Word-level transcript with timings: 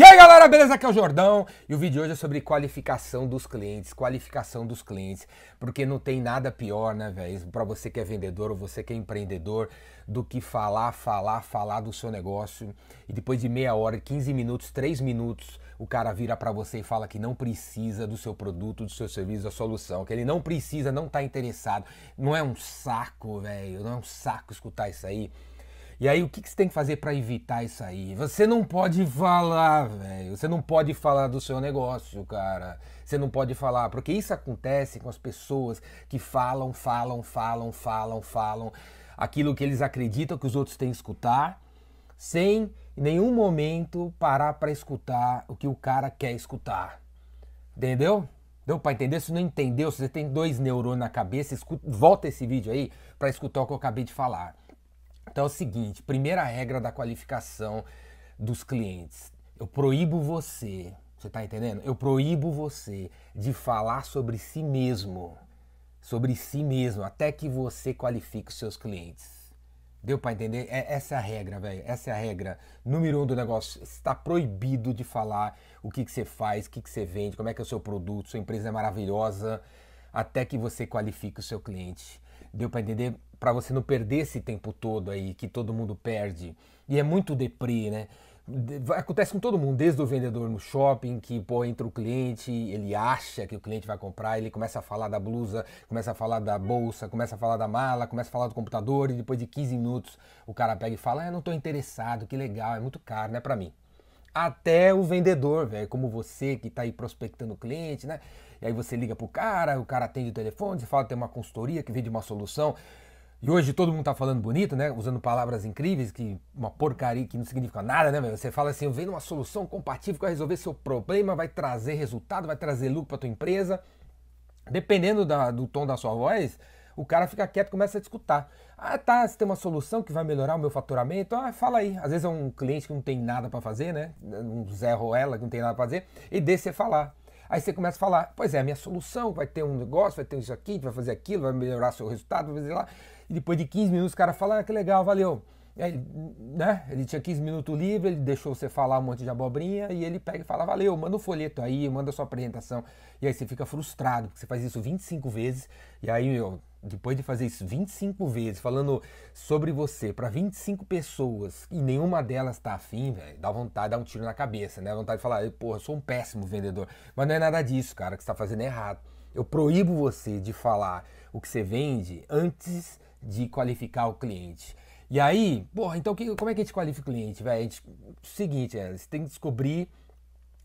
E 0.00 0.02
aí 0.02 0.16
galera, 0.16 0.48
beleza? 0.48 0.72
Aqui 0.72 0.86
é 0.86 0.88
o 0.88 0.94
Jordão 0.94 1.46
e 1.68 1.74
o 1.74 1.78
vídeo 1.78 1.92
de 1.92 2.00
hoje 2.00 2.12
é 2.12 2.16
sobre 2.16 2.40
qualificação 2.40 3.26
dos 3.26 3.46
clientes, 3.46 3.92
qualificação 3.92 4.66
dos 4.66 4.80
clientes, 4.80 5.28
porque 5.58 5.84
não 5.84 5.98
tem 5.98 6.22
nada 6.22 6.50
pior, 6.50 6.94
né, 6.94 7.10
velho, 7.10 7.38
para 7.48 7.64
você 7.64 7.90
que 7.90 8.00
é 8.00 8.04
vendedor 8.04 8.50
ou 8.50 8.56
você 8.56 8.82
que 8.82 8.94
é 8.94 8.96
empreendedor, 8.96 9.68
do 10.08 10.24
que 10.24 10.40
falar, 10.40 10.92
falar, 10.92 11.42
falar 11.42 11.82
do 11.82 11.92
seu 11.92 12.10
negócio 12.10 12.74
e 13.06 13.12
depois 13.12 13.42
de 13.42 13.48
meia 13.50 13.74
hora, 13.74 14.00
15 14.00 14.32
minutos, 14.32 14.70
3 14.70 15.02
minutos, 15.02 15.60
o 15.78 15.86
cara 15.86 16.14
vira 16.14 16.34
para 16.34 16.50
você 16.50 16.78
e 16.80 16.82
fala 16.82 17.06
que 17.06 17.18
não 17.18 17.34
precisa 17.34 18.06
do 18.06 18.16
seu 18.16 18.34
produto, 18.34 18.84
do 18.84 18.90
seu 18.90 19.08
serviço, 19.08 19.44
da 19.44 19.50
solução, 19.50 20.04
que 20.06 20.14
ele 20.14 20.24
não 20.24 20.40
precisa, 20.40 20.90
não 20.90 21.08
tá 21.08 21.22
interessado. 21.22 21.84
Não 22.16 22.34
é 22.34 22.42
um 22.42 22.56
saco, 22.56 23.40
velho, 23.40 23.80
não 23.84 23.92
é 23.92 23.96
um 23.96 24.02
saco 24.02 24.52
escutar 24.52 24.88
isso 24.88 25.06
aí. 25.06 25.30
E 26.00 26.08
aí, 26.08 26.22
o 26.22 26.30
que, 26.30 26.40
que 26.40 26.48
você 26.48 26.56
tem 26.56 26.66
que 26.66 26.72
fazer 26.72 26.96
para 26.96 27.14
evitar 27.14 27.62
isso 27.62 27.84
aí? 27.84 28.14
Você 28.14 28.46
não 28.46 28.64
pode 28.64 29.04
falar, 29.04 29.86
velho. 29.86 30.34
Você 30.34 30.48
não 30.48 30.62
pode 30.62 30.94
falar 30.94 31.28
do 31.28 31.42
seu 31.42 31.60
negócio, 31.60 32.24
cara. 32.24 32.78
Você 33.04 33.18
não 33.18 33.28
pode 33.28 33.54
falar, 33.54 33.90
porque 33.90 34.10
isso 34.10 34.32
acontece 34.32 34.98
com 34.98 35.10
as 35.10 35.18
pessoas 35.18 35.82
que 36.08 36.18
falam, 36.18 36.72
falam, 36.72 37.22
falam, 37.22 37.70
falam, 37.70 38.22
falam 38.22 38.72
aquilo 39.14 39.54
que 39.54 39.62
eles 39.62 39.82
acreditam 39.82 40.38
que 40.38 40.46
os 40.46 40.56
outros 40.56 40.74
têm 40.74 40.90
que 40.90 40.96
escutar, 40.96 41.60
sem 42.16 42.72
em 42.96 43.02
nenhum 43.02 43.34
momento 43.34 44.14
parar 44.18 44.54
para 44.54 44.70
escutar 44.70 45.44
o 45.48 45.54
que 45.54 45.68
o 45.68 45.74
cara 45.74 46.08
quer 46.08 46.32
escutar. 46.32 46.98
Entendeu? 47.76 48.26
Deu 48.66 48.78
para 48.78 48.92
entender? 48.92 49.20
Se 49.20 49.32
não 49.32 49.40
entendeu, 49.40 49.90
se 49.90 49.98
você 49.98 50.08
tem 50.08 50.32
dois 50.32 50.58
neurônios 50.58 51.00
na 51.00 51.10
cabeça, 51.10 51.52
escuta, 51.52 51.82
volta 51.86 52.28
esse 52.28 52.46
vídeo 52.46 52.72
aí 52.72 52.90
para 53.18 53.28
escutar 53.28 53.60
o 53.60 53.66
que 53.66 53.72
eu 53.72 53.76
acabei 53.76 54.04
de 54.04 54.14
falar. 54.14 54.54
Então 55.30 55.44
é 55.44 55.46
o 55.46 55.50
seguinte: 55.50 56.02
primeira 56.02 56.42
regra 56.44 56.80
da 56.80 56.90
qualificação 56.90 57.84
dos 58.38 58.64
clientes. 58.64 59.32
Eu 59.58 59.66
proíbo 59.66 60.20
você, 60.20 60.92
você 61.16 61.26
está 61.26 61.44
entendendo? 61.44 61.82
Eu 61.84 61.94
proíbo 61.94 62.50
você 62.50 63.10
de 63.34 63.52
falar 63.52 64.04
sobre 64.04 64.38
si 64.38 64.62
mesmo, 64.62 65.36
sobre 66.00 66.34
si 66.34 66.64
mesmo, 66.64 67.02
até 67.02 67.30
que 67.30 67.48
você 67.48 67.92
qualifique 67.92 68.50
os 68.50 68.58
seus 68.58 68.76
clientes. 68.76 69.40
Deu 70.02 70.18
para 70.18 70.32
entender? 70.32 70.66
É, 70.70 70.94
essa 70.94 71.14
é 71.14 71.18
a 71.18 71.20
regra, 71.20 71.60
velho. 71.60 71.82
Essa 71.84 72.10
é 72.10 72.12
a 72.14 72.16
regra 72.16 72.58
número 72.82 73.22
um 73.22 73.26
do 73.26 73.36
negócio. 73.36 73.82
Está 73.82 74.14
proibido 74.14 74.94
de 74.94 75.04
falar 75.04 75.58
o 75.82 75.90
que, 75.90 76.06
que 76.06 76.10
você 76.10 76.24
faz, 76.24 76.66
o 76.66 76.70
que, 76.70 76.80
que 76.80 76.88
você 76.88 77.04
vende, 77.04 77.36
como 77.36 77.50
é 77.50 77.54
que 77.54 77.60
é 77.60 77.64
o 77.64 77.66
seu 77.66 77.78
produto, 77.78 78.30
sua 78.30 78.40
empresa 78.40 78.68
é 78.68 78.72
maravilhosa, 78.72 79.60
até 80.10 80.46
que 80.46 80.56
você 80.56 80.86
qualifique 80.86 81.40
o 81.40 81.42
seu 81.42 81.60
cliente. 81.60 82.18
Deu 82.52 82.68
para 82.68 82.80
entender? 82.80 83.14
para 83.40 83.54
você 83.54 83.72
não 83.72 83.82
perder 83.82 84.18
esse 84.18 84.38
tempo 84.38 84.70
todo 84.70 85.10
aí 85.10 85.32
que 85.32 85.48
todo 85.48 85.72
mundo 85.72 85.96
perde. 85.96 86.54
E 86.86 87.00
é 87.00 87.02
muito 87.02 87.34
deprê, 87.34 87.90
né? 87.90 88.08
Acontece 88.96 89.32
com 89.32 89.38
todo 89.38 89.56
mundo, 89.56 89.76
desde 89.76 90.02
o 90.02 90.06
vendedor 90.06 90.50
no 90.50 90.58
shopping, 90.58 91.20
que 91.20 91.40
pô, 91.40 91.64
entra 91.64 91.86
o 91.86 91.90
cliente, 91.90 92.50
ele 92.50 92.94
acha 92.94 93.46
que 93.46 93.54
o 93.54 93.60
cliente 93.60 93.86
vai 93.86 93.96
comprar, 93.96 94.38
ele 94.38 94.50
começa 94.50 94.80
a 94.80 94.82
falar 94.82 95.08
da 95.08 95.20
blusa, 95.20 95.64
começa 95.88 96.10
a 96.10 96.14
falar 96.14 96.40
da 96.40 96.58
bolsa, 96.58 97.08
começa 97.08 97.36
a 97.36 97.38
falar 97.38 97.56
da 97.56 97.68
mala, 97.68 98.08
começa 98.08 98.28
a 98.28 98.32
falar 98.32 98.48
do 98.48 98.54
computador, 98.54 99.10
e 99.10 99.14
depois 99.14 99.38
de 99.38 99.46
15 99.46 99.76
minutos 99.76 100.18
o 100.46 100.52
cara 100.52 100.74
pega 100.74 100.94
e 100.94 100.98
fala: 100.98 101.26
ah, 101.26 101.30
não 101.30 101.38
estou 101.38 101.54
interessado, 101.54 102.26
que 102.26 102.36
legal, 102.36 102.74
é 102.74 102.80
muito 102.80 102.98
caro, 102.98 103.30
não 103.30 103.38
é 103.38 103.40
para 103.40 103.54
mim. 103.54 103.72
Até 104.34 104.92
o 104.92 105.02
vendedor, 105.02 105.66
velho, 105.66 105.88
como 105.88 106.08
você 106.08 106.56
que 106.56 106.68
está 106.68 106.82
aí 106.82 106.92
prospectando 106.92 107.54
o 107.54 107.56
cliente, 107.56 108.06
né? 108.06 108.20
E 108.60 108.66
aí 108.66 108.72
você 108.72 108.96
liga 108.96 109.16
pro 109.16 109.26
cara, 109.28 109.80
o 109.80 109.84
cara 109.84 110.04
atende 110.04 110.30
o 110.30 110.32
telefone, 110.32 110.80
você 110.80 110.86
fala 110.86 111.04
tem 111.04 111.16
uma 111.16 111.28
consultoria 111.28 111.82
que 111.82 111.92
vende 111.92 112.08
uma 112.08 112.22
solução. 112.22 112.74
E 113.42 113.50
hoje 113.50 113.72
todo 113.72 113.90
mundo 113.90 114.04
tá 114.04 114.14
falando 114.14 114.40
bonito, 114.40 114.76
né? 114.76 114.90
Usando 114.90 115.18
palavras 115.18 115.64
incríveis, 115.64 116.12
que 116.12 116.38
uma 116.54 116.70
porcaria 116.70 117.26
que 117.26 117.38
não 117.38 117.44
significa 117.44 117.80
nada, 117.80 118.12
né? 118.12 118.30
Você 118.30 118.50
fala 118.50 118.68
assim, 118.68 118.84
eu 118.84 118.92
venho 118.92 119.10
uma 119.10 119.20
solução 119.20 119.66
compatível 119.66 120.14
que 120.14 120.20
vai 120.20 120.30
resolver 120.30 120.58
seu 120.58 120.74
problema, 120.74 121.34
vai 121.34 121.48
trazer 121.48 121.94
resultado, 121.94 122.46
vai 122.46 122.56
trazer 122.56 122.90
lucro 122.90 123.06
para 123.06 123.18
tua 123.18 123.30
empresa. 123.30 123.80
Dependendo 124.70 125.24
da, 125.24 125.50
do 125.50 125.66
tom 125.66 125.86
da 125.86 125.96
sua 125.96 126.14
voz, 126.14 126.58
o 126.94 127.04
cara 127.04 127.26
fica 127.26 127.46
quieto 127.46 127.68
e 127.68 127.70
começa 127.70 127.96
a 127.96 128.00
te 128.00 128.04
escutar. 128.04 128.50
Ah, 128.76 128.98
tá, 128.98 129.26
você 129.26 129.38
tem 129.38 129.46
uma 129.46 129.56
solução 129.56 130.02
que 130.02 130.12
vai 130.12 130.22
melhorar 130.22 130.56
o 130.56 130.58
meu 130.58 130.68
faturamento? 130.68 131.34
Ah, 131.34 131.50
fala 131.50 131.78
aí. 131.78 131.96
Às 131.96 132.10
vezes 132.10 132.24
é 132.26 132.28
um 132.28 132.50
cliente 132.50 132.86
que 132.86 132.92
não 132.92 133.00
tem 133.00 133.18
nada 133.18 133.48
para 133.48 133.60
fazer, 133.62 133.92
né? 133.92 134.12
Um 134.22 134.66
Zé 134.70 134.92
Roela 134.92 135.38
que 135.38 135.42
não 135.42 135.50
tem 135.50 135.62
nada 135.62 135.74
para 135.74 135.84
fazer, 135.84 136.06
e 136.30 136.42
deixa 136.42 136.64
você 136.64 136.72
falar. 136.74 137.14
Aí 137.50 137.60
você 137.60 137.72
começa 137.72 137.96
a 137.96 137.98
falar, 137.98 138.32
pois 138.36 138.54
é, 138.54 138.60
a 138.60 138.62
minha 138.62 138.76
solução 138.76 139.32
vai 139.32 139.44
ter 139.44 139.64
um 139.64 139.76
negócio, 139.76 140.14
vai 140.14 140.24
ter 140.24 140.38
isso 140.38 140.52
aqui, 140.52 140.78
vai 140.78 140.92
fazer 140.92 141.10
aquilo, 141.10 141.42
vai 141.42 141.52
melhorar 141.52 141.90
seu 141.90 142.06
resultado, 142.06 142.52
vai 142.52 142.62
fazer 142.62 142.72
lá. 142.72 142.86
E 143.28 143.34
depois 143.34 143.58
de 143.58 143.64
15 143.66 143.90
minutos 143.90 144.12
o 144.12 144.16
cara 144.16 144.32
fala, 144.32 144.60
ah, 144.60 144.64
que 144.64 144.72
legal, 144.72 145.04
valeu. 145.04 145.42
Aí, 145.76 146.00
né? 146.38 146.84
Ele 146.90 147.04
tinha 147.04 147.20
15 147.20 147.40
minutos 147.40 147.76
livre, 147.76 148.08
ele 148.08 148.20
deixou 148.20 148.54
você 148.54 148.68
falar 148.68 148.98
um 148.98 149.02
monte 149.02 149.22
de 149.22 149.30
abobrinha 149.30 149.90
e 149.90 150.04
ele 150.04 150.18
pega 150.18 150.40
e 150.40 150.44
fala: 150.44 150.64
Valeu, 150.64 150.96
manda 150.96 151.16
um 151.16 151.18
folheto 151.18 151.62
aí, 151.62 151.88
manda 151.88 152.12
sua 152.12 152.24
apresentação. 152.24 152.84
E 153.20 153.26
aí 153.26 153.32
você 153.32 153.46
fica 153.46 153.64
frustrado, 153.64 154.28
porque 154.28 154.40
você 154.40 154.46
faz 154.46 154.62
isso 154.62 154.80
25 154.80 155.30
vezes. 155.30 155.68
E 156.02 156.10
aí, 156.10 156.28
meu, 156.28 156.60
depois 156.82 157.16
de 157.16 157.22
fazer 157.22 157.46
isso 157.46 157.66
25 157.66 158.26
vezes, 158.26 158.60
falando 158.60 159.02
sobre 159.34 159.70
você 159.70 160.12
para 160.12 160.28
25 160.28 160.84
pessoas 160.84 161.66
e 161.70 161.80
nenhuma 161.80 162.22
delas 162.22 162.58
tá 162.58 162.74
afim, 162.74 163.12
velho, 163.12 163.38
dá 163.38 163.50
vontade 163.50 163.86
de 163.86 163.90
dar 163.90 163.98
um 163.98 164.04
tiro 164.04 164.24
na 164.24 164.32
cabeça, 164.32 164.80
né? 164.80 164.90
Dá 164.90 164.96
vontade 164.96 165.18
de 165.18 165.22
falar: 165.22 165.50
Porra, 165.52 165.76
eu 165.76 165.80
sou 165.80 165.96
um 165.96 166.00
péssimo 166.00 166.46
vendedor. 166.46 166.88
Mas 167.14 167.28
não 167.28 167.34
é 167.34 167.38
nada 167.38 167.60
disso, 167.62 167.94
cara, 167.94 168.16
que 168.16 168.22
você 168.22 168.26
tá 168.26 168.34
fazendo 168.34 168.62
errado. 168.62 169.00
Eu 169.34 169.44
proíbo 169.44 169.94
você 169.94 170.40
de 170.40 170.52
falar 170.52 171.04
o 171.32 171.40
que 171.40 171.48
você 171.48 171.62
vende 171.62 172.24
antes 172.28 172.98
de 173.22 173.48
qualificar 173.48 174.06
o 174.06 174.14
cliente. 174.14 174.74
E 175.08 175.20
aí, 175.20 175.66
porra, 175.74 175.98
então 175.98 176.14
que, 176.14 176.34
como 176.36 176.50
é 176.50 176.54
que 176.54 176.60
a 176.60 176.64
gente 176.64 176.72
qualifica 176.72 177.10
o 177.10 177.12
cliente, 177.12 177.42
velho? 177.42 177.68
Seguinte, 178.22 178.78
é, 178.78 178.96
você 178.96 179.06
tem 179.08 179.22
que 179.22 179.28
descobrir. 179.28 179.88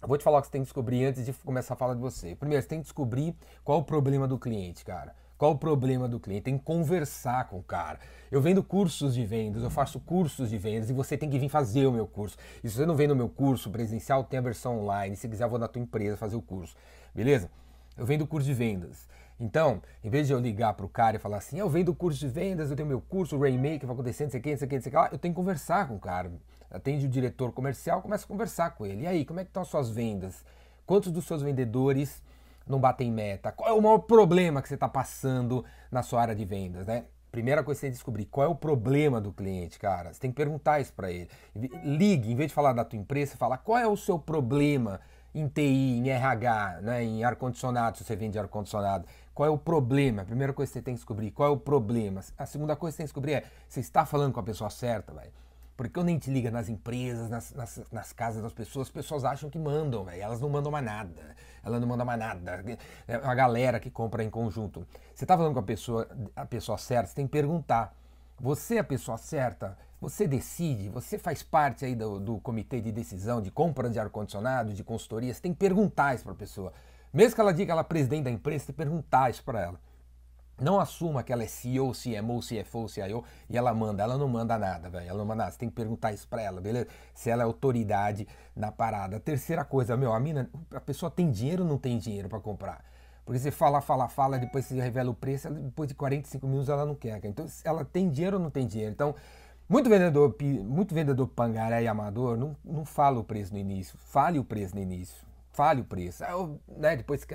Eu 0.02 0.08
vou 0.08 0.18
te 0.18 0.24
falar 0.24 0.38
o 0.38 0.42
que 0.42 0.48
você 0.48 0.52
tem 0.52 0.62
que 0.62 0.66
descobrir 0.66 1.06
antes 1.06 1.26
de 1.26 1.34
começar 1.34 1.74
a 1.74 1.78
falar 1.78 1.96
de 1.96 2.00
você. 2.00 2.36
Primeiro, 2.36 2.62
você 2.62 2.70
tem 2.70 2.80
que 2.80 2.84
descobrir 2.84 3.36
qual 3.64 3.80
o 3.80 3.84
problema 3.84 4.28
do 4.28 4.38
cliente, 4.38 4.86
cara. 4.86 5.16
Qual 5.38 5.52
o 5.52 5.58
problema 5.58 6.08
do 6.08 6.20
cliente? 6.20 6.44
Tem 6.44 6.58
que 6.58 6.64
conversar 6.64 7.50
com 7.50 7.58
o 7.58 7.64
cara. 7.64 8.00
Eu 8.32 8.42
vendo 8.42 8.64
cursos 8.64 9.14
de 9.14 9.26
vendas, 9.26 9.64
eu 9.64 9.70
faço 9.70 10.00
cursos 10.00 10.50
de 10.50 10.58
vendas 10.58 10.90
e 10.90 10.94
você 10.94 11.18
tem 11.18 11.30
que 11.30 11.38
vir 11.38 11.50
fazer 11.50 11.86
o 11.86 11.92
meu 11.92 12.08
curso. 12.08 12.38
E 12.64 12.70
se 12.70 12.76
você 12.76 12.86
não 12.86 12.96
vem 12.96 13.08
no 13.08 13.16
meu 13.16 13.28
curso 13.28 13.70
presencial, 13.70 14.24
tem 14.24 14.40
a 14.40 14.42
versão 14.42 14.80
online. 14.80 15.16
Se 15.16 15.28
quiser, 15.28 15.44
eu 15.44 15.50
vou 15.50 15.60
na 15.60 15.68
tua 15.68 15.82
empresa 15.82 16.16
fazer 16.16 16.38
o 16.38 16.42
curso. 16.42 16.76
Beleza? 17.14 17.50
Eu 17.98 18.06
vendo 18.06 18.26
curso 18.26 18.48
de 18.48 18.54
vendas. 18.54 19.08
Então, 19.38 19.82
em 20.02 20.10
vez 20.10 20.28
de 20.28 20.34
eu 20.34 20.40
ligar 20.40 20.74
para 20.74 20.86
o 20.86 20.90
cara 20.90 21.18
e 21.18 21.20
falar 21.20 21.38
assim, 21.38 21.60
eu 21.60 21.70
venho 21.70 21.86
do 21.86 21.94
curso 21.94 22.18
de 22.18 22.28
vendas, 22.28 22.70
eu 22.70 22.76
tenho 22.76 22.88
meu 22.88 23.02
curso, 23.02 23.36
o 23.36 23.40
Rainmaker, 23.40 23.86
vai 23.86 23.94
acontecer, 23.94 24.24
não 24.24 24.32
sei 24.32 24.40
o 24.40 24.44
que, 24.44 24.52
não 24.52 24.58
sei 24.58 24.66
o 24.66 24.70
que, 24.70 24.76
não 24.76 24.82
sei 24.82 24.90
o 24.90 24.92
que 24.92 24.98
lá, 24.98 25.10
eu 25.12 25.18
tenho 25.18 25.34
que 25.34 25.36
conversar 25.36 25.88
com 25.90 25.96
o 25.96 26.00
cara. 26.00 26.32
Atende 26.72 27.06
o 27.06 27.10
diretor 27.10 27.52
comercial, 27.52 28.02
começa 28.02 28.24
a 28.24 28.28
conversar 28.28 28.72
com 28.72 28.86
ele. 28.86 29.04
E 29.04 29.08
aí, 29.08 29.26
como 29.26 29.42
é 29.42 29.44
que 29.44 29.50
estão 29.50 29.64
as 29.64 29.68
suas 29.68 29.90
vendas? 29.90 30.46
Quantos 30.86 31.12
dos 31.12 31.26
seus 31.26 31.42
vendedores 31.42 32.24
não 32.68 32.80
batem 32.80 33.12
meta? 33.12 33.52
Qual 33.52 33.70
é 33.70 33.74
o 33.74 33.82
maior 33.82 34.00
problema 34.00 34.62
que 34.62 34.68
você 34.68 34.76
está 34.76 34.90
passando 34.90 35.64
na 35.92 36.04
sua 36.04 36.22
área 36.22 36.36
de 36.36 36.46
vendas, 36.46 36.86
né? 36.86 37.06
Primeira 37.32 37.64
coisa 37.64 37.78
que 37.78 37.82
você 37.82 37.88
tem 37.88 37.92
que 37.92 37.98
descobrir, 37.98 38.26
qual 38.26 38.48
é 38.48 38.50
o 38.50 38.56
problema 38.56 39.20
do 39.20 39.32
cliente, 39.32 39.78
cara? 39.78 40.14
Você 40.14 40.20
tem 40.22 40.32
que 40.32 40.38
perguntar 40.38 40.80
isso 40.80 40.94
para 40.94 41.12
ele. 41.12 41.30
Ligue, 41.84 42.32
em 42.32 42.36
vez 42.36 42.50
de 42.50 42.56
falar 42.56 42.72
da 42.72 42.86
tua 42.86 42.98
empresa, 42.98 43.36
fala, 43.36 43.58
qual 43.58 43.78
é 43.78 43.86
o 43.86 43.98
seu 43.98 44.18
problema 44.18 45.02
em 45.36 45.50
TI, 45.50 45.98
em 46.00 46.10
RH, 46.10 46.80
né, 46.82 47.04
em 47.04 47.24
ar-condicionado, 47.26 47.98
se 47.98 48.06
você 48.06 48.16
vende 48.16 48.40
ar-condicionado. 48.40 49.06
Qual 49.34 49.46
é 49.46 49.52
o 49.52 49.58
problema? 49.58 50.22
A 50.22 50.26
primeira 50.26 50.54
coisa 50.54 50.72
que 50.72 50.80
você 50.80 50.82
tem 50.82 50.94
que 50.94 51.00
descobrir, 51.00 51.32
qual 51.32 51.50
é 51.50 51.52
o 51.52 51.58
problema? 51.58 52.22
A 52.38 52.46
segunda 52.46 52.74
coisa 52.74 52.94
que 52.94 52.96
você 52.96 52.98
tem 53.00 53.06
que 53.06 53.10
descobrir 53.10 53.34
é, 53.34 53.44
você 53.68 53.82
está 53.82 54.06
falando 54.06 54.32
com 54.32 54.40
a 54.40 54.44
pessoa 54.44 54.70
certa, 54.70 55.14
velho? 55.14 55.32
Porque 55.76 55.92
quando 55.92 56.08
a 56.08 56.12
gente 56.12 56.32
liga 56.32 56.50
nas 56.50 56.70
empresas, 56.70 57.30
nas, 57.30 57.54
nas, 57.54 57.82
nas, 57.92 58.14
casas 58.14 58.42
das 58.42 58.54
pessoas, 58.54 58.88
as 58.88 58.94
pessoas 58.94 59.26
acham 59.26 59.50
que 59.50 59.60
mandam, 59.60 60.06
velho. 60.06 60.22
Elas 60.22 60.40
não 60.40 60.48
mandam 60.48 60.72
mais 60.72 60.86
nada. 60.86 61.36
Ela 61.66 61.80
não 61.80 61.88
manda 61.88 62.06
mais 62.06 62.20
nada. 62.20 62.64
É 63.08 63.16
a 63.16 63.34
galera 63.34 63.80
que 63.80 63.90
compra 63.90 64.24
em 64.24 64.30
conjunto. 64.30 64.86
Você 65.14 65.26
está 65.26 65.36
falando 65.36 65.54
com 65.54 65.60
a 65.60 65.64
pessoa, 65.64 66.08
a 66.36 66.46
pessoa 66.46 66.78
certa, 66.78 67.08
você 67.08 67.16
tem 67.16 67.26
que 67.26 67.32
perguntar. 67.32 67.94
Você 68.40 68.76
é 68.76 68.80
a 68.80 68.84
pessoa 68.84 69.18
certa? 69.18 69.78
Você 70.00 70.28
decide? 70.28 70.90
Você 70.90 71.18
faz 71.18 71.42
parte 71.42 71.84
aí 71.84 71.96
do, 71.96 72.20
do 72.20 72.40
comitê 72.40 72.80
de 72.80 72.92
decisão 72.92 73.42
de 73.42 73.50
compra 73.50 73.90
de 73.90 73.98
ar-condicionado, 73.98 74.74
de 74.74 74.84
consultoria? 74.84 75.34
Você 75.34 75.42
tem 75.42 75.54
que 75.54 75.60
perguntar 75.60 76.14
isso 76.14 76.24
para 76.24 76.34
a 76.34 76.36
pessoa. 76.36 76.72
Mesmo 77.12 77.34
que 77.34 77.42
ela 77.42 77.54
diga 77.54 77.66
que 77.66 77.72
ela 77.72 77.82
é 77.82 77.84
presidente 77.84 78.24
da 78.26 78.30
empresa, 78.30 78.60
você 78.60 78.66
tem 78.68 78.76
que 78.76 78.84
perguntar 78.84 79.30
isso 79.30 79.44
para 79.44 79.62
ela. 79.62 79.80
Não 80.60 80.80
assuma 80.80 81.22
que 81.22 81.34
ela 81.34 81.44
é 81.44 81.48
CEO, 81.48 81.92
CMO, 81.92 82.40
CFO, 82.40 82.88
CIO 82.88 83.24
e 83.50 83.58
ela 83.58 83.74
manda. 83.74 84.04
Ela 84.04 84.18
não 84.18 84.28
manda 84.28 84.58
nada, 84.58 84.90
velho. 84.90 85.10
Ela 85.10 85.18
não 85.18 85.26
manda 85.26 85.44
nada. 85.44 85.52
Você 85.52 85.58
tem 85.58 85.70
que 85.70 85.76
perguntar 85.76 86.14
isso 86.14 86.28
pra 86.28 86.42
ela, 86.42 86.62
beleza? 86.62 86.88
Se 87.14 87.30
ela 87.30 87.44
é 87.44 87.46
autoridade 87.46 88.28
na 88.56 88.72
parada. 88.72 89.20
Terceira 89.20 89.66
coisa, 89.66 89.98
meu, 89.98 90.14
a 90.14 90.20
mina, 90.20 90.50
a 90.72 90.80
pessoa 90.80 91.12
tem 91.12 91.30
dinheiro 91.30 91.64
ou 91.64 91.70
não 91.70 91.78
tem 91.78 91.98
dinheiro 91.98 92.30
para 92.30 92.40
comprar? 92.40 92.84
Porque 93.26 93.40
você 93.40 93.52
fala, 93.52 93.82
fala, 93.82 94.08
fala, 94.08 94.38
depois 94.38 94.66
você 94.66 94.80
revela 94.80 95.10
o 95.10 95.14
preço, 95.14 95.50
depois 95.50 95.90
de 95.90 95.96
45 95.96 96.46
minutos 96.48 96.70
ela 96.70 96.86
não 96.86 96.96
quer. 96.96 97.20
Então, 97.26 97.46
ela 97.64 97.84
tem 97.84 98.10
dinheiro 98.10 98.38
ou 98.38 98.44
não 98.44 98.52
tem 98.52 98.68
dinheiro? 98.68 98.94
Então, 98.94 99.16
muito 99.68 99.90
vendedor, 99.90 100.36
muito 100.64 100.94
vendedor 100.94 101.28
pangaré 101.28 101.84
e 101.84 101.88
amador 101.88 102.38
não, 102.38 102.56
não 102.64 102.86
fala 102.86 103.20
o 103.20 103.24
preço 103.24 103.52
no 103.52 103.60
início. 103.60 103.98
Fale 103.98 104.38
o 104.38 104.44
preço 104.44 104.76
no 104.76 104.82
início 104.82 105.26
fale 105.56 105.82
o 105.82 105.86
preço. 105.86 106.24
Aí 106.24 106.32
né, 106.78 106.98
depois 106.98 107.24
que 107.24 107.34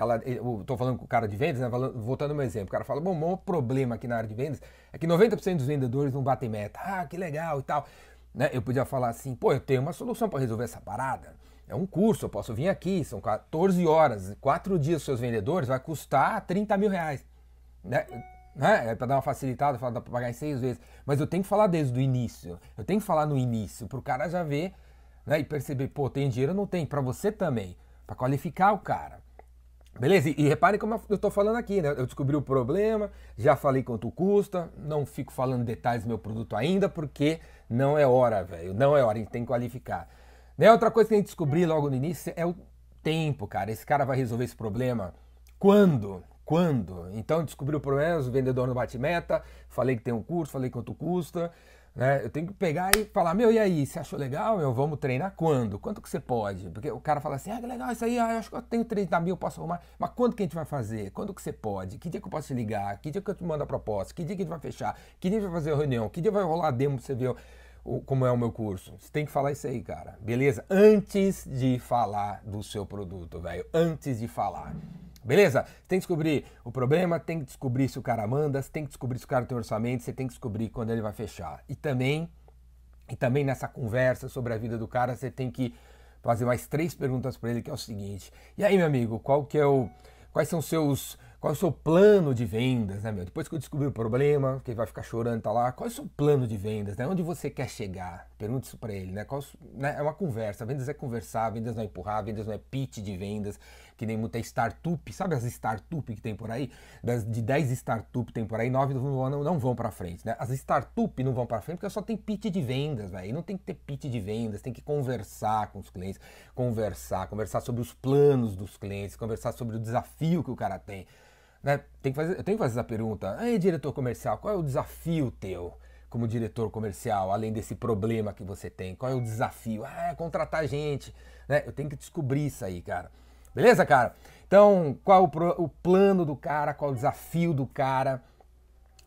ela, 0.00 0.16
eu 0.24 0.62
tô 0.66 0.76
falando 0.76 0.98
com 0.98 1.04
o 1.04 1.08
cara 1.08 1.28
de 1.28 1.36
vendas, 1.36 1.60
né, 1.60 1.68
voltando 1.68 2.30
ao 2.30 2.36
meu 2.36 2.46
exemplo, 2.46 2.68
o 2.68 2.72
cara 2.72 2.84
fala, 2.84 3.00
bom, 3.00 3.12
o 3.12 3.20
maior 3.20 3.36
problema 3.36 3.96
aqui 3.96 4.08
na 4.08 4.16
área 4.16 4.28
de 4.28 4.34
vendas 4.34 4.60
é 4.92 4.98
que 4.98 5.06
90% 5.06 5.56
dos 5.56 5.66
vendedores 5.66 6.14
não 6.14 6.22
batem 6.22 6.48
meta. 6.48 6.80
Ah, 6.82 7.04
que 7.06 7.16
legal 7.16 7.60
e 7.60 7.62
tal. 7.62 7.86
Né? 8.34 8.48
Eu 8.52 8.62
podia 8.62 8.84
falar 8.84 9.08
assim, 9.08 9.34
pô, 9.34 9.52
eu 9.52 9.60
tenho 9.60 9.82
uma 9.82 9.92
solução 9.92 10.28
para 10.28 10.40
resolver 10.40 10.64
essa 10.64 10.80
parada. 10.80 11.34
É 11.68 11.74
um 11.74 11.86
curso, 11.86 12.24
eu 12.24 12.28
posso 12.28 12.54
vir 12.54 12.68
aqui, 12.68 13.04
são 13.04 13.20
14 13.20 13.86
horas, 13.86 14.36
4 14.40 14.78
dias 14.78 15.02
seus 15.02 15.20
vendedores, 15.20 15.68
vai 15.68 15.78
custar 15.78 16.40
30 16.46 16.76
mil 16.76 16.90
reais. 16.90 17.24
Né? 17.84 18.06
né? 18.54 18.90
É 18.90 18.94
para 18.94 19.06
dar 19.06 19.16
uma 19.16 19.22
facilitada, 19.22 19.78
falar, 19.78 19.92
dá 19.92 20.00
para 20.00 20.12
pagar 20.12 20.30
em 20.30 20.34
seis 20.34 20.60
vezes. 20.60 20.80
Mas 21.04 21.20
eu 21.20 21.26
tenho 21.26 21.42
que 21.42 21.48
falar 21.48 21.66
desde 21.66 21.98
o 21.98 22.02
início. 22.02 22.58
Eu 22.76 22.84
tenho 22.84 23.00
que 23.00 23.06
falar 23.06 23.26
no 23.26 23.38
início, 23.38 23.86
para 23.86 23.98
o 23.98 24.02
cara 24.02 24.28
já 24.28 24.42
ver 24.42 24.72
né? 25.26 25.38
e 25.38 25.44
perceber, 25.44 25.88
pô, 25.88 26.10
tem 26.10 26.28
dinheiro 26.28 26.52
ou 26.52 26.56
não 26.56 26.66
tem? 26.66 26.84
Para 26.84 27.00
você 27.00 27.30
também, 27.30 27.76
para 28.06 28.16
qualificar 28.16 28.72
o 28.72 28.78
cara. 28.78 29.20
Beleza? 29.98 30.30
E, 30.30 30.48
reparem 30.48 30.80
como 30.80 31.00
eu 31.08 31.14
estou 31.14 31.30
falando 31.30 31.56
aqui, 31.56 31.82
né? 31.82 31.90
Eu 31.90 32.06
descobri 32.06 32.34
o 32.34 32.42
problema, 32.42 33.10
já 33.36 33.54
falei 33.54 33.82
quanto 33.82 34.10
custa, 34.10 34.70
não 34.76 35.04
fico 35.04 35.32
falando 35.32 35.64
detalhes 35.64 36.04
do 36.04 36.08
meu 36.08 36.18
produto 36.18 36.56
ainda, 36.56 36.88
porque 36.88 37.40
não 37.68 37.98
é 37.98 38.06
hora, 38.06 38.42
velho. 38.42 38.74
Não 38.74 38.96
é 38.96 39.02
hora, 39.02 39.18
a 39.18 39.20
gente 39.20 39.30
tem 39.30 39.42
que 39.42 39.48
qualificar. 39.48 40.08
Né? 40.56 40.70
Outra 40.72 40.90
coisa 40.90 41.08
que 41.08 41.14
a 41.14 41.18
gente 41.18 41.26
descobrir 41.26 41.66
logo 41.66 41.90
no 41.90 41.96
início 41.96 42.32
é 42.36 42.44
o 42.46 42.54
tempo, 43.02 43.46
cara. 43.46 43.70
Esse 43.70 43.84
cara 43.84 44.04
vai 44.04 44.16
resolver 44.16 44.44
esse 44.44 44.56
problema 44.56 45.14
quando? 45.58 46.24
Quando? 46.52 47.08
Então 47.14 47.42
descobri 47.42 47.74
o 47.74 47.80
problema, 47.80 48.18
o 48.18 48.30
vendedor 48.30 48.68
no 48.68 48.74
bate-meta, 48.74 49.42
falei 49.70 49.96
que 49.96 50.02
tem 50.02 50.12
um 50.12 50.22
curso, 50.22 50.52
falei 50.52 50.68
quanto 50.68 50.92
custa. 50.92 51.50
Né? 51.96 52.22
Eu 52.22 52.28
tenho 52.28 52.46
que 52.46 52.52
pegar 52.52 52.94
e 52.94 53.06
falar, 53.06 53.32
meu, 53.32 53.50
e 53.50 53.58
aí, 53.58 53.86
você 53.86 53.98
achou 53.98 54.18
legal? 54.18 54.58
Meu, 54.58 54.70
vamos 54.74 54.98
treinar 54.98 55.32
quando? 55.34 55.78
Quanto 55.78 56.02
que 56.02 56.10
você 56.10 56.20
pode? 56.20 56.68
Porque 56.68 56.90
o 56.90 57.00
cara 57.00 57.22
fala 57.22 57.36
assim, 57.36 57.50
ah, 57.50 57.58
que 57.58 57.66
legal 57.66 57.90
isso 57.90 58.04
aí, 58.04 58.18
ah, 58.18 58.34
eu 58.34 58.38
acho 58.38 58.50
que 58.50 58.56
eu 58.56 58.60
tenho 58.60 58.84
30 58.84 59.18
mil, 59.20 59.34
posso 59.34 59.60
arrumar. 59.60 59.80
Mas 59.98 60.10
quando 60.10 60.36
que 60.36 60.42
a 60.42 60.44
gente 60.44 60.54
vai 60.54 60.66
fazer? 60.66 61.10
Quando 61.12 61.32
que 61.32 61.40
você 61.40 61.54
pode? 61.54 61.96
Que 61.96 62.10
dia 62.10 62.20
que 62.20 62.26
eu 62.26 62.30
posso 62.30 62.48
te 62.48 62.52
ligar? 62.52 62.98
Que 62.98 63.10
dia 63.10 63.22
que 63.22 63.30
eu 63.30 63.34
te 63.34 63.44
mando 63.44 63.64
a 63.64 63.66
proposta? 63.66 64.12
Que 64.12 64.22
dia 64.22 64.36
que 64.36 64.42
a 64.42 64.44
gente 64.44 64.50
vai 64.50 64.60
fechar? 64.60 64.94
Que 65.18 65.30
dia 65.30 65.38
que 65.38 65.46
vai 65.46 65.54
fazer 65.54 65.72
a 65.72 65.76
reunião? 65.76 66.10
Que 66.10 66.20
dia 66.20 66.30
vai 66.30 66.44
rolar 66.44 66.68
a 66.68 66.70
demo 66.70 66.98
pra 66.98 67.06
você 67.06 67.14
ver 67.14 67.34
o, 67.82 68.02
como 68.02 68.26
é 68.26 68.30
o 68.30 68.36
meu 68.36 68.52
curso? 68.52 68.92
Você 68.98 69.10
tem 69.10 69.24
que 69.24 69.32
falar 69.32 69.52
isso 69.52 69.66
aí, 69.66 69.80
cara. 69.80 70.18
Beleza? 70.20 70.66
Antes 70.68 71.48
de 71.50 71.78
falar 71.78 72.42
do 72.44 72.62
seu 72.62 72.84
produto, 72.84 73.40
velho. 73.40 73.64
Antes 73.72 74.20
de 74.20 74.28
falar. 74.28 74.76
Beleza? 75.24 75.64
Você 75.64 75.72
tem 75.88 75.98
que 75.98 76.02
descobrir 76.06 76.44
o 76.64 76.72
problema, 76.72 77.18
tem 77.18 77.40
que 77.40 77.46
descobrir 77.46 77.88
se 77.88 77.98
o 77.98 78.02
cara 78.02 78.26
manda, 78.26 78.60
você 78.60 78.70
tem 78.70 78.84
que 78.84 78.88
descobrir 78.88 79.18
se 79.18 79.24
o 79.24 79.28
cara 79.28 79.44
tem 79.44 79.56
orçamento, 79.56 80.02
você 80.02 80.12
tem 80.12 80.26
que 80.26 80.32
descobrir 80.32 80.68
quando 80.68 80.90
ele 80.90 81.00
vai 81.00 81.12
fechar. 81.12 81.62
E 81.68 81.74
também, 81.74 82.28
e 83.10 83.16
também 83.16 83.44
nessa 83.44 83.68
conversa 83.68 84.28
sobre 84.28 84.52
a 84.52 84.56
vida 84.56 84.76
do 84.76 84.88
cara, 84.88 85.14
você 85.14 85.30
tem 85.30 85.50
que 85.50 85.74
fazer 86.22 86.44
mais 86.44 86.66
três 86.66 86.94
perguntas 86.94 87.36
para 87.36 87.50
ele, 87.50 87.62
que 87.62 87.70
é 87.70 87.74
o 87.74 87.78
seguinte: 87.78 88.32
E 88.56 88.64
aí, 88.64 88.76
meu 88.76 88.86
amigo, 88.86 89.18
qual 89.18 89.44
que 89.44 89.58
é 89.58 89.66
o 89.66 89.88
quais 90.32 90.48
são 90.48 90.62
seus 90.62 91.18
qual 91.42 91.50
é 91.50 91.56
o 91.56 91.58
seu 91.58 91.72
plano 91.72 92.32
de 92.32 92.44
vendas, 92.44 93.02
né, 93.02 93.10
meu? 93.10 93.24
Depois 93.24 93.48
que 93.48 93.54
eu 93.56 93.58
descobri 93.58 93.84
o 93.84 93.90
problema, 93.90 94.62
que 94.64 94.70
ele 94.70 94.76
vai 94.76 94.86
ficar 94.86 95.02
chorando, 95.02 95.42
tá 95.42 95.50
lá, 95.50 95.72
qual 95.72 95.88
é 95.88 95.90
o 95.90 95.92
seu 95.92 96.06
plano 96.16 96.46
de 96.46 96.56
vendas, 96.56 96.96
né? 96.96 97.04
Onde 97.04 97.20
você 97.20 97.50
quer 97.50 97.68
chegar? 97.68 98.30
Pergunte 98.38 98.68
isso 98.68 98.78
para 98.78 98.92
ele, 98.92 99.10
né? 99.10 99.24
Qual, 99.24 99.42
né? 99.74 99.96
É 99.98 100.02
uma 100.02 100.14
conversa, 100.14 100.64
vendas 100.64 100.88
é 100.88 100.94
conversar, 100.94 101.50
vendas 101.50 101.74
não 101.74 101.82
é 101.82 101.86
empurrar, 101.86 102.24
vendas 102.24 102.46
não 102.46 102.54
é 102.54 102.58
pitch 102.58 102.98
de 102.98 103.16
vendas, 103.16 103.58
que 104.02 104.06
nem 104.06 104.16
muita 104.16 104.36
startup, 104.40 105.12
sabe 105.12 105.36
as 105.36 105.44
startup 105.44 106.12
que 106.12 106.20
tem 106.20 106.34
por 106.34 106.50
aí? 106.50 106.72
Das, 107.04 107.24
de 107.24 107.40
10 107.40 107.70
startup 107.70 108.32
tem 108.32 108.44
por 108.44 108.58
aí, 108.58 108.68
9 108.68 108.94
não 108.94 109.44
não 109.44 109.58
vão 109.60 109.76
para 109.76 109.92
frente, 109.92 110.26
né? 110.26 110.34
As 110.40 110.50
startup 110.50 111.22
não 111.22 111.32
vão 111.32 111.46
para 111.46 111.60
frente 111.60 111.78
porque 111.78 111.88
só 111.88 112.02
tem 112.02 112.16
pitch 112.16 112.46
de 112.46 112.60
vendas, 112.60 113.12
velho. 113.12 113.32
Não 113.32 113.42
tem 113.44 113.56
que 113.56 113.62
ter 113.62 113.74
pitch 113.74 114.06
de 114.06 114.18
vendas, 114.18 114.60
tem 114.60 114.72
que 114.72 114.82
conversar 114.82 115.68
com 115.68 115.78
os 115.78 115.88
clientes, 115.88 116.20
conversar, 116.52 117.28
conversar 117.28 117.60
sobre 117.60 117.80
os 117.80 117.94
planos 117.94 118.56
dos 118.56 118.76
clientes, 118.76 119.14
conversar 119.14 119.52
sobre 119.52 119.76
o 119.76 119.78
desafio 119.78 120.42
que 120.42 120.50
o 120.50 120.56
cara 120.56 120.80
tem. 120.80 121.06
Né? 121.62 121.78
Tem 122.02 122.10
que 122.10 122.16
fazer, 122.16 122.36
eu 122.36 122.42
tenho 122.42 122.58
que 122.58 122.64
fazer 122.64 122.80
essa 122.80 122.84
pergunta. 122.84 123.38
Ei, 123.40 123.56
diretor 123.56 123.92
comercial, 123.92 124.36
qual 124.38 124.52
é 124.52 124.56
o 124.56 124.64
desafio 124.64 125.30
teu 125.30 125.78
como 126.10 126.26
diretor 126.26 126.70
comercial, 126.72 127.30
além 127.30 127.52
desse 127.52 127.76
problema 127.76 128.32
que 128.32 128.42
você 128.42 128.68
tem? 128.68 128.96
Qual 128.96 129.12
é 129.12 129.14
o 129.14 129.20
desafio? 129.20 129.84
Ah, 129.84 130.08
é 130.08 130.14
contratar 130.16 130.66
gente. 130.66 131.14
Né? 131.48 131.62
Eu 131.64 131.72
tenho 131.72 131.88
que 131.88 131.94
descobrir 131.94 132.46
isso 132.46 132.64
aí, 132.64 132.82
cara. 132.82 133.08
Beleza, 133.54 133.84
cara? 133.84 134.14
Então, 134.46 134.98
qual 135.04 135.24
o, 135.24 135.64
o 135.64 135.68
plano 135.68 136.24
do 136.24 136.36
cara, 136.36 136.74
qual 136.74 136.90
o 136.90 136.94
desafio 136.94 137.52
do 137.52 137.66
cara 137.66 138.22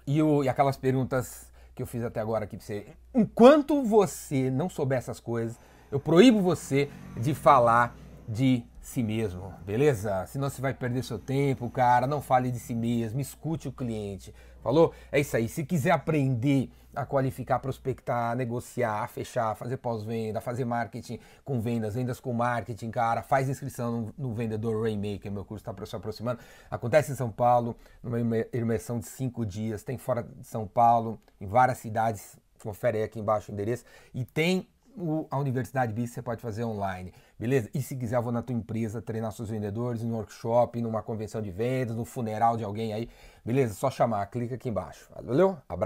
e, 0.07 0.21
o, 0.21 0.43
e 0.43 0.49
aquelas 0.49 0.77
perguntas 0.77 1.51
que 1.75 1.81
eu 1.81 1.87
fiz 1.87 2.03
até 2.03 2.19
agora 2.19 2.45
aqui 2.45 2.55
pra 2.57 2.65
você. 2.65 2.87
Enquanto 3.13 3.83
você 3.83 4.49
não 4.49 4.69
souber 4.69 4.97
essas 4.97 5.19
coisas, 5.19 5.59
eu 5.91 5.99
proíbo 5.99 6.41
você 6.41 6.89
de 7.17 7.33
falar 7.33 7.95
de 8.27 8.63
si 8.85 9.01
mesmo, 9.01 9.51
beleza? 9.65 10.27
Senão 10.27 10.47
você 10.47 10.61
vai 10.61 10.71
perder 10.71 11.03
seu 11.03 11.17
tempo, 11.17 11.67
cara. 11.71 12.05
Não 12.05 12.21
fale 12.21 12.51
de 12.51 12.59
si 12.59 12.75
mesmo, 12.75 13.19
escute 13.19 13.67
o 13.67 13.71
cliente. 13.71 14.31
Falou? 14.61 14.93
É 15.11 15.19
isso 15.19 15.35
aí. 15.35 15.49
Se 15.49 15.65
quiser 15.65 15.89
aprender 15.89 16.69
a 16.95 17.03
qualificar, 17.03 17.57
prospectar, 17.57 18.35
negociar, 18.35 19.09
fechar, 19.09 19.55
fazer 19.55 19.77
pós-venda, 19.77 20.39
fazer 20.39 20.65
marketing 20.65 21.19
com 21.43 21.59
vendas, 21.59 21.95
vendas 21.95 22.19
com 22.19 22.31
marketing, 22.31 22.91
cara, 22.91 23.23
faz 23.23 23.49
inscrição 23.49 23.91
no, 23.91 24.13
no 24.29 24.33
Vendedor 24.35 24.83
Rainmaker, 24.83 25.31
meu 25.31 25.43
curso 25.43 25.67
está 25.67 25.85
se 25.85 25.95
aproximando. 25.95 26.39
Acontece 26.69 27.11
em 27.11 27.15
São 27.15 27.31
Paulo, 27.31 27.75
numa 28.03 28.19
imersão 28.53 28.99
de 28.99 29.07
cinco 29.07 29.45
dias, 29.47 29.81
tem 29.81 29.97
fora 29.97 30.21
de 30.21 30.45
São 30.45 30.67
Paulo, 30.67 31.19
em 31.41 31.47
várias 31.47 31.79
cidades, 31.79 32.37
confere 32.61 32.99
aí 32.99 33.03
aqui 33.03 33.19
embaixo 33.19 33.51
o 33.51 33.53
endereço, 33.53 33.83
e 34.13 34.23
tem 34.23 34.67
o, 34.95 35.27
a 35.29 35.37
Universidade 35.37 35.91
BIS 35.91 36.11
você 36.11 36.21
pode 36.21 36.41
fazer 36.41 36.63
online, 36.63 37.13
beleza? 37.39 37.69
E 37.73 37.81
se 37.81 37.95
quiser, 37.95 38.17
eu 38.17 38.23
vou 38.23 38.31
na 38.31 38.41
tua 38.41 38.55
empresa 38.55 39.01
treinar 39.01 39.31
seus 39.31 39.49
vendedores, 39.49 40.03
no 40.03 40.15
workshop, 40.15 40.81
numa 40.81 41.01
convenção 41.01 41.41
de 41.41 41.51
vendas, 41.51 41.95
no 41.95 42.05
funeral 42.05 42.57
de 42.57 42.63
alguém 42.63 42.93
aí, 42.93 43.09
beleza? 43.43 43.73
Só 43.73 43.89
chamar, 43.89 44.25
clica 44.27 44.55
aqui 44.55 44.69
embaixo. 44.69 45.09
Valeu? 45.13 45.57
Abraço! 45.67 45.83